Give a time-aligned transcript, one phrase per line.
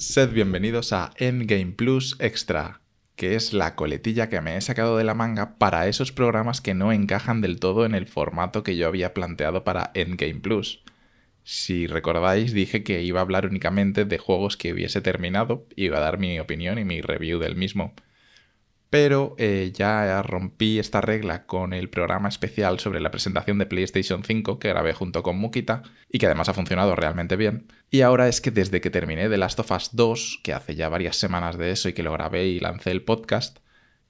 [0.00, 2.82] Sed bienvenidos a Endgame Plus Extra,
[3.16, 6.72] que es la coletilla que me he sacado de la manga para esos programas que
[6.72, 10.84] no encajan del todo en el formato que yo había planteado para Endgame Plus.
[11.42, 16.00] Si recordáis, dije que iba a hablar únicamente de juegos que hubiese terminado, iba a
[16.00, 17.92] dar mi opinión y mi review del mismo
[18.90, 24.22] pero eh, ya rompí esta regla con el programa especial sobre la presentación de PlayStation
[24.22, 27.66] 5 que grabé junto con Mukita y que además ha funcionado realmente bien.
[27.90, 30.88] Y ahora es que desde que terminé The Last of Us 2, que hace ya
[30.88, 33.58] varias semanas de eso y que lo grabé y lancé el podcast,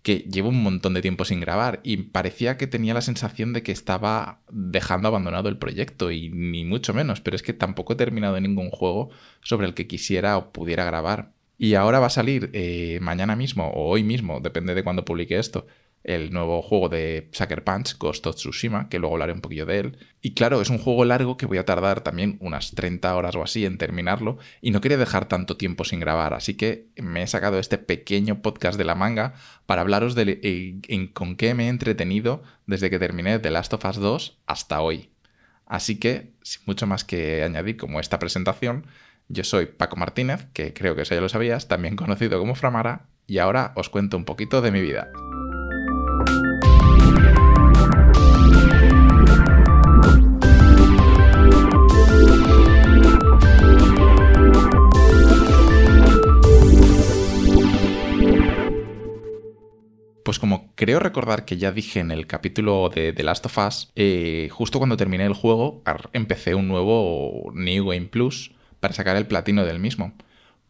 [0.03, 3.63] que llevo un montón de tiempo sin grabar y parecía que tenía la sensación de
[3.63, 7.97] que estaba dejando abandonado el proyecto y ni mucho menos, pero es que tampoco he
[7.97, 9.11] terminado ningún juego
[9.43, 11.33] sobre el que quisiera o pudiera grabar.
[11.59, 15.39] Y ahora va a salir eh, mañana mismo o hoy mismo, depende de cuándo publique
[15.39, 15.67] esto,
[16.05, 19.79] el nuevo juego de Sucker Punch, Ghost of Tsushima, que luego hablaré un poquillo de
[19.81, 19.99] él.
[20.23, 23.43] Y claro, es un juego largo que voy a tardar también unas 30 horas o
[23.43, 27.27] así en terminarlo y no quería dejar tanto tiempo sin grabar, así que me he
[27.27, 29.35] sacado este pequeño podcast de la manga
[29.67, 33.85] para hablaros de eh, con qué me he entretenido desde que terminé The Last of
[33.85, 35.11] Us 2 hasta hoy.
[35.67, 38.87] Así que, sin mucho más que añadir como esta presentación,
[39.29, 43.09] yo soy Paco Martínez, que creo que eso ya lo sabías, también conocido como Framara,
[43.27, 45.09] y ahora os cuento un poquito de mi vida.
[60.25, 63.91] Pues como creo recordar que ya dije en el capítulo de The Last of Us,
[63.97, 65.83] eh, justo cuando terminé el juego
[66.13, 70.15] empecé un nuevo New Game Plus para sacar el platino del mismo.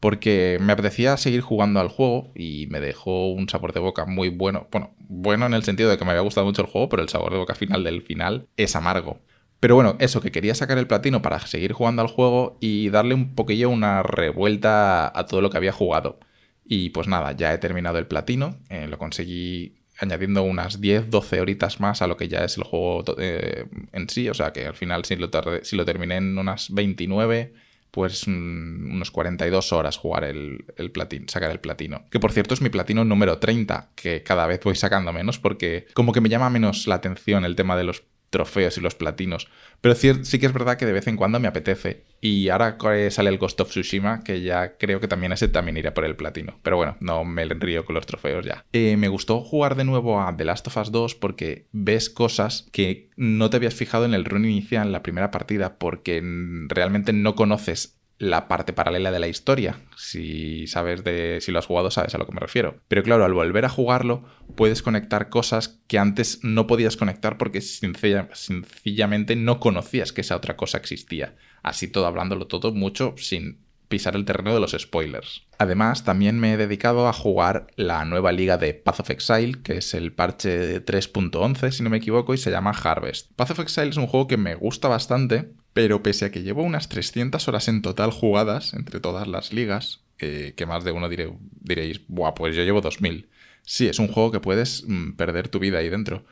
[0.00, 4.28] Porque me apetecía seguir jugando al juego y me dejó un sabor de boca muy
[4.28, 4.68] bueno.
[4.70, 7.08] Bueno, bueno en el sentido de que me había gustado mucho el juego, pero el
[7.08, 9.20] sabor de boca final del final es amargo.
[9.60, 13.14] Pero bueno, eso, que quería sacar el platino para seguir jugando al juego y darle
[13.14, 16.20] un poquillo una revuelta a todo lo que había jugado.
[16.64, 21.80] Y pues nada, ya he terminado el platino, eh, lo conseguí añadiendo unas 10-12 horitas
[21.80, 24.76] más a lo que ya es el juego eh, en sí, o sea que al
[24.76, 25.28] final si lo,
[25.62, 27.52] si lo terminé en unas 29
[27.90, 32.04] pues mm, unos 42 horas jugar el, el platino, sacar el platino.
[32.10, 35.86] Que por cierto es mi platino número 30, que cada vez voy sacando menos porque
[35.94, 39.48] como que me llama menos la atención el tema de los trofeos y los platinos.
[39.80, 42.04] Pero sí que es verdad que de vez en cuando me apetece.
[42.20, 42.76] Y ahora
[43.10, 46.16] sale el Ghost of Tsushima, que ya creo que también ese también irá por el
[46.16, 46.58] platino.
[46.62, 48.64] Pero bueno, no me río con los trofeos ya.
[48.72, 52.68] Eh, me gustó jugar de nuevo a The Last of Us 2 porque ves cosas
[52.72, 56.22] que no te habías fijado en el run inicial, en la primera partida, porque
[56.68, 59.80] realmente no conoces la parte paralela de la historia.
[59.96, 62.80] Si sabes de si lo has jugado, sabes a lo que me refiero.
[62.88, 64.24] Pero claro, al volver a jugarlo,
[64.56, 70.56] puedes conectar cosas que antes no podías conectar porque sencillamente no conocías que esa otra
[70.56, 71.36] cosa existía.
[71.62, 75.46] Así todo hablándolo todo mucho sin pisar el terreno de los spoilers.
[75.58, 79.78] Además, también me he dedicado a jugar la nueva liga de Path of Exile, que
[79.78, 83.32] es el parche 3.11, si no me equivoco, y se llama Harvest.
[83.34, 86.64] Path of Exile es un juego que me gusta bastante, pero pese a que llevo
[86.64, 91.08] unas 300 horas en total jugadas entre todas las ligas, eh, que más de uno
[91.08, 93.28] diréis, Buah, pues yo llevo 2000.
[93.62, 96.24] Sí, es un juego que puedes mm, perder tu vida ahí dentro.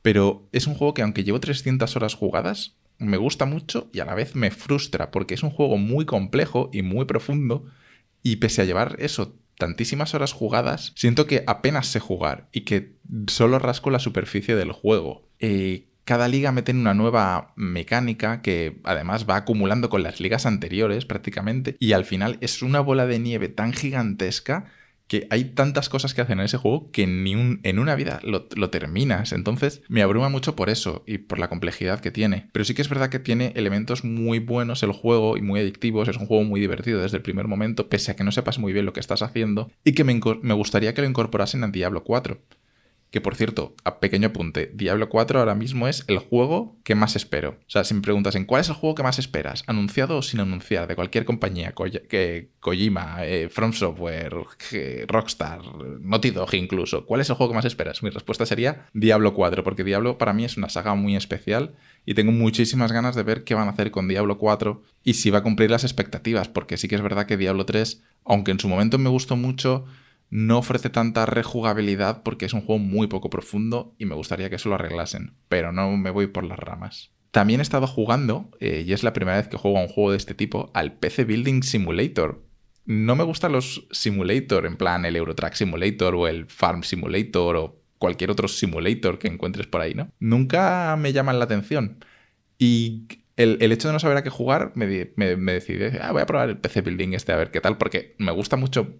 [0.00, 4.06] Pero es un juego que aunque llevo 300 horas jugadas, me gusta mucho y a
[4.06, 7.66] la vez me frustra porque es un juego muy complejo y muy profundo
[8.22, 12.94] y pese a llevar eso tantísimas horas jugadas, siento que apenas sé jugar y que
[13.26, 15.28] solo rasco la superficie del juego.
[15.40, 21.04] Eh, cada liga mete una nueva mecánica que además va acumulando con las ligas anteriores
[21.06, 24.66] prácticamente y al final es una bola de nieve tan gigantesca
[25.06, 28.20] que hay tantas cosas que hacen en ese juego que ni un, en una vida
[28.22, 29.32] lo, lo, terminas.
[29.32, 32.48] Entonces me abruma mucho por eso y por la complejidad que tiene.
[32.52, 36.08] Pero sí que es verdad que tiene elementos muy buenos el juego y muy adictivos.
[36.08, 38.72] Es un juego muy divertido desde el primer momento, pese a que no sepas muy
[38.72, 39.70] bien lo que estás haciendo.
[39.84, 42.38] Y que me, me gustaría que lo incorporasen en Diablo 4.
[43.14, 47.14] Que por cierto, a pequeño apunte, Diablo 4 ahora mismo es el juego que más
[47.14, 47.60] espero.
[47.60, 50.22] O sea, si me preguntas en cuál es el juego que más esperas, anunciado o
[50.22, 51.74] sin anunciar, de cualquier compañía,
[52.08, 54.34] que Kojima, eh, From Software,
[55.06, 55.60] Rockstar,
[56.00, 58.02] Naughty Dog incluso, ¿cuál es el juego que más esperas?
[58.02, 62.14] Mi respuesta sería Diablo 4, porque Diablo para mí es una saga muy especial y
[62.14, 65.38] tengo muchísimas ganas de ver qué van a hacer con Diablo 4 y si va
[65.38, 68.68] a cumplir las expectativas, porque sí que es verdad que Diablo 3, aunque en su
[68.68, 69.84] momento me gustó mucho,
[70.30, 74.56] no ofrece tanta rejugabilidad porque es un juego muy poco profundo y me gustaría que
[74.56, 77.12] eso lo arreglasen, pero no me voy por las ramas.
[77.30, 80.12] También he estado jugando, eh, y es la primera vez que juego a un juego
[80.12, 82.44] de este tipo, al PC Building Simulator.
[82.84, 87.82] No me gustan los simulator, en plan el Eurotrack Simulator o el Farm Simulator o
[87.98, 90.12] cualquier otro simulator que encuentres por ahí, ¿no?
[90.20, 92.04] Nunca me llaman la atención.
[92.58, 96.22] Y el, hecho de no saber a qué jugar me, me, me decidí, ah, voy
[96.22, 98.94] a probar el PC Building este a ver qué tal, porque me gusta mucho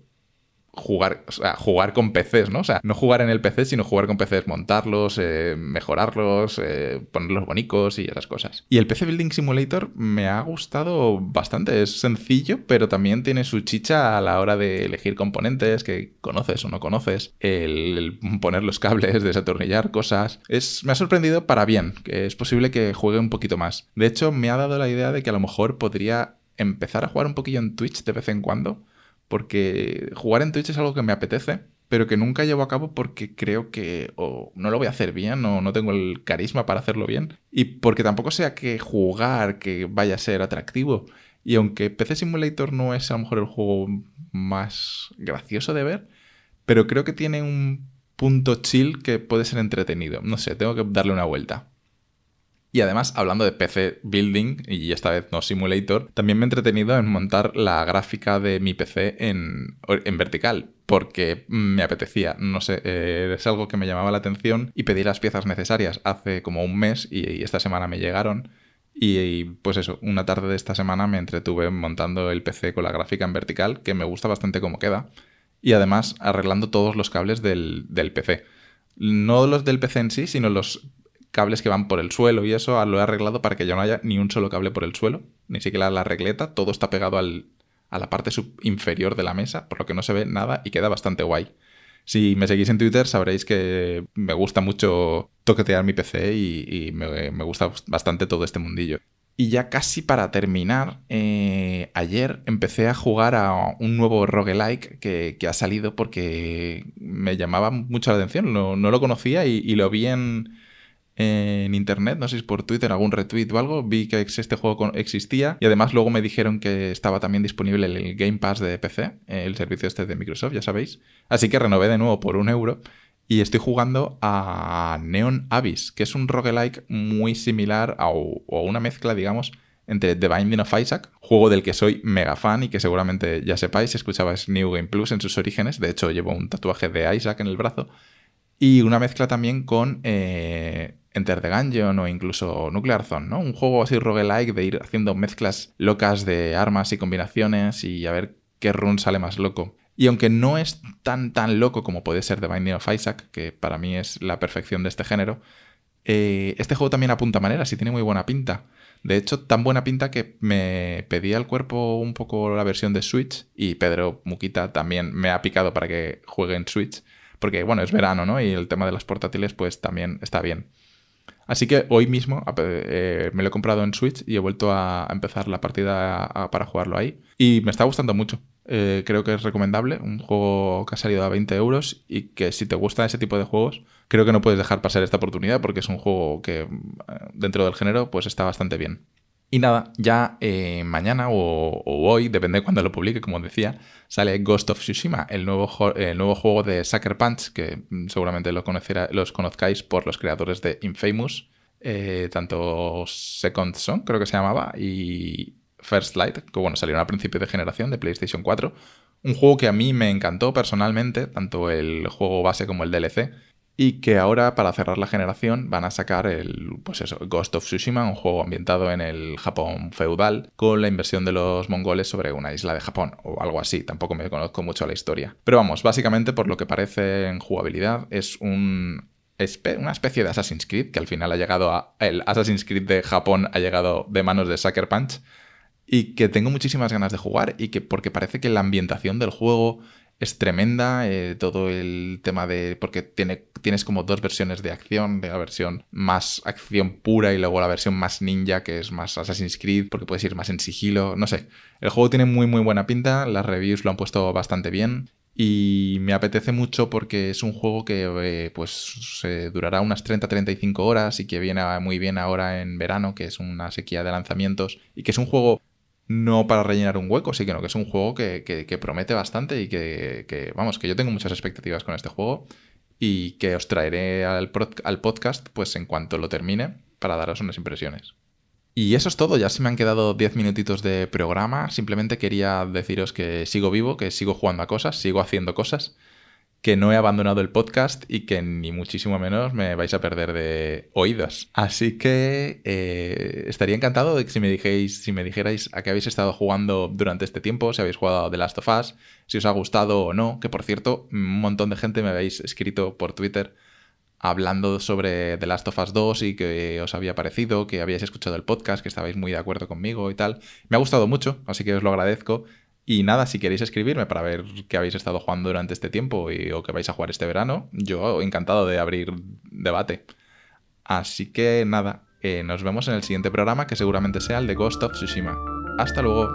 [0.76, 2.61] jugar, o sea, jugar con PCs, ¿no?
[2.61, 7.00] O sea, no jugar en el PC, sino jugar con PCs, montarlos, eh, mejorarlos, eh,
[7.12, 8.65] ponerlos bonitos y esas cosas.
[8.69, 11.82] Y el PC Building Simulator me ha gustado bastante.
[11.82, 16.65] Es sencillo, pero también tiene su chicha a la hora de elegir componentes que conoces
[16.65, 20.41] o no conoces, el, poner los cables, desatornillar cosas.
[20.49, 23.88] Es, me ha sorprendido para bien, que es posible que juegue un poquito más.
[23.94, 27.09] De hecho, me ha dado la idea de que a lo mejor podría empezar a
[27.09, 28.82] jugar un poquillo en Twitch de vez en cuando
[29.34, 31.58] porque jugar en Twitch es algo que me apetece,
[31.88, 35.10] pero que nunca llevo a cabo porque creo que o no lo voy a hacer
[35.10, 39.58] bien o no tengo el carisma para hacerlo bien y porque tampoco sea que jugar
[39.58, 41.06] que vaya a ser atractivo.
[41.42, 43.88] Y aunque PC Simulator no es a lo mejor el juego
[44.31, 46.08] más gracioso de ver,
[46.64, 50.20] pero creo que tiene un punto chill que puede ser entretenido.
[50.22, 51.72] No sé, tengo que darle una vuelta.
[52.75, 56.99] Y además, hablando de PC Building, y esta vez no Simulator, también me he entretenido
[56.99, 59.79] en montar la gráfica de mi PC en,
[60.19, 64.82] vertical, porque me apetecía, no sé, eh, es algo que me llamaba la atención y
[64.82, 68.49] pedí las piezas necesarias hace como un mes y, esta semana me llegaron.
[68.93, 72.91] Y, pues eso, una tarde de esta semana me entretuve montando el PC con la
[72.91, 75.11] gráfica en vertical, que me gusta bastante cómo queda.
[75.62, 78.44] Y además arreglando todos los cables del, del PC.
[78.97, 80.91] No los del PC en sí, sino los
[81.34, 83.81] cables que van por el suelo y eso lo he arreglado para que ya no
[83.81, 87.19] haya ni un solo cable por el suelo, ni siquiera la regleta, todo está pegado
[87.19, 87.46] al,
[87.90, 88.31] a la parte
[88.62, 91.48] inferior de la mesa, por lo que no se ve nada y queda bastante guay.
[92.04, 97.31] Si me seguís en Twitter sabréis que me gusta mucho toquetear mi PC y, me,
[97.42, 99.00] gusta bastante todo este mundillo.
[99.37, 105.37] Y ya casi para terminar, eh, ayer empecé a jugar a un nuevo roguelike que,
[105.40, 110.06] que, ha salido porque me llamaba mucho la atención, no, lo conocía y lo vi
[110.06, 110.63] en,
[111.16, 114.93] en internet, no sé si por Twitter, algún retweet o algo, vi que este juego
[114.94, 119.19] existía y además luego me dijeron que estaba también disponible el Game Pass de PC,
[119.26, 121.00] el servicio este de Microsoft, ya sabéis.
[121.28, 122.81] Así que renové de nuevo por un euro
[123.28, 128.81] y estoy jugando a Neon Abyss, que es un roguelike muy similar a, o una
[128.81, 129.52] mezcla, digamos,
[129.87, 133.56] entre The Binding of Isaac, juego del que soy mega fan y que seguramente ya
[133.56, 135.78] sepáis escuchabais New Game Plus en sus orígenes.
[135.78, 137.88] De hecho, llevo un tatuaje de Isaac en el brazo.
[138.58, 143.38] Y una mezcla también con eh, Enter the Gungeon o incluso Nuclear Zone, ¿no?
[143.38, 148.12] Un juego así roguelike de ir haciendo mezclas locas de armas y combinaciones y a
[148.12, 149.76] ver qué run sale más loco.
[149.96, 153.52] Y aunque no es tan tan loco como puede ser The Binding of Isaac, que
[153.52, 155.40] para mí es la perfección de este género,
[156.05, 158.64] eh, este juego también apunta maneras y tiene muy buena pinta.
[159.02, 163.02] De hecho, tan buena pinta que me pedía al cuerpo un poco la versión de
[163.02, 167.02] Switch y Pedro Muquita también me ha picado para que juegue en Switch,
[167.38, 168.40] porque bueno, es verano, ¿no?
[168.40, 170.70] Y el tema de las portátiles pues también está bien.
[171.46, 175.06] Así que hoy mismo eh, me lo he comprado en Switch y he vuelto a,
[175.11, 177.20] empezar la partida para jugarlo ahí.
[177.38, 178.41] Y me está gustando mucho.
[178.67, 179.99] Eh, creo que es recomendable.
[179.99, 183.37] Un juego que ha salido a 20 euros y que si te gusta ese tipo
[183.38, 186.61] de juegos, creo que no puedes dejar pasar esta oportunidad porque es un juego que
[186.61, 186.69] eh,
[187.35, 189.05] dentro del género pues está bastante bien.
[189.54, 193.78] Y nada, ya eh, mañana o, hoy, depende de cuando lo publique, como decía,
[194.08, 195.70] sale Ghost of Tsushima, el nuevo,
[196.16, 198.64] nuevo juego de Sucker Punch, que mm, seguramente lo
[199.12, 201.48] los conozcáis por los creadores de Infamous,
[201.78, 207.06] eh, tanto Second Son, creo que se llamaba, y First Light, que bueno, salieron a
[207.06, 208.74] principio de generación de PlayStation 4.
[209.22, 213.30] Un juego que a mí me encantó personalmente, tanto el juego base como el DLC,
[213.76, 217.64] y que ahora para cerrar la generación van a sacar el pues eso, Ghost of
[217.64, 222.33] Tsushima, un juego ambientado en el Japón feudal con la inversión de los mongoles sobre
[222.33, 225.37] una isla de Japón o algo así, tampoco me conozco mucho la historia.
[225.45, 229.12] Pero vamos, básicamente por lo que parece en jugabilidad es un
[229.76, 233.02] una especie de Assassin's Creed que al final ha llegado a el Assassin's Creed de
[233.02, 235.21] Japón ha llegado de manos de Sucker Punch
[235.87, 239.31] y que tengo muchísimas ganas de jugar y que porque parece que la ambientación del
[239.31, 239.81] juego
[240.21, 242.76] es tremenda, eh, todo el tema de...
[242.80, 247.38] porque tiene, tienes como dos versiones de acción, de la versión más acción pura y
[247.38, 250.61] luego la versión más ninja, que es más Assassin's Creed, porque puedes ir más en
[250.61, 251.49] sigilo, no sé.
[251.80, 255.11] El juego tiene muy muy buena pinta, las reviews lo han puesto bastante bien.
[255.37, 260.78] Y me apetece mucho porque es un juego que eh, pues se durará unas 30-35
[260.78, 264.78] horas y que viene muy bien ahora en verano, que es una sequía de lanzamientos
[264.94, 265.61] y que es un juego
[266.06, 270.52] no para rellenar un hueco, sino que es un juego que, promete bastante y que,
[270.54, 272.46] vamos, que yo tengo muchas expectativas con este juego
[272.99, 274.50] y que os traeré al,
[274.84, 278.14] al podcast pues en cuanto lo termine para daros unas impresiones.
[278.76, 282.66] Y eso es todo, ya se me han quedado 10 minutitos de programa, simplemente quería
[282.66, 285.96] deciros que sigo vivo, que sigo jugando a cosas, sigo haciendo cosas
[286.64, 290.33] que no he abandonado el podcast y que ni muchísimo menos me vais a perder
[290.33, 291.50] de oídos.
[291.52, 294.40] Así que eh, estaría encantado de que si
[295.12, 298.56] me dijerais a qué habéis estado jugando durante este tiempo, si habéis jugado The Last
[298.56, 298.94] of Us,
[299.26, 302.40] si os ha gustado o no, que por cierto, un montón de gente me habéis
[302.40, 303.54] escrito por Twitter
[304.18, 308.37] hablando sobre The Last of Us 2 y que os había parecido, que habíais escuchado
[308.37, 310.38] el podcast, que estabais muy de acuerdo conmigo y tal.
[310.71, 312.44] Me ha gustado mucho, así que os lo agradezco.
[312.87, 316.53] Y nada, si queréis escribirme para ver qué habéis estado jugando durante este tiempo y,
[316.53, 319.12] o qué vais a jugar este verano, yo encantado de abrir
[319.50, 320.05] debate.
[320.85, 324.55] Así que nada, eh, nos vemos en el siguiente programa que seguramente sea el de
[324.55, 325.37] Ghost of Tsushima.
[325.79, 326.29] Hasta luego.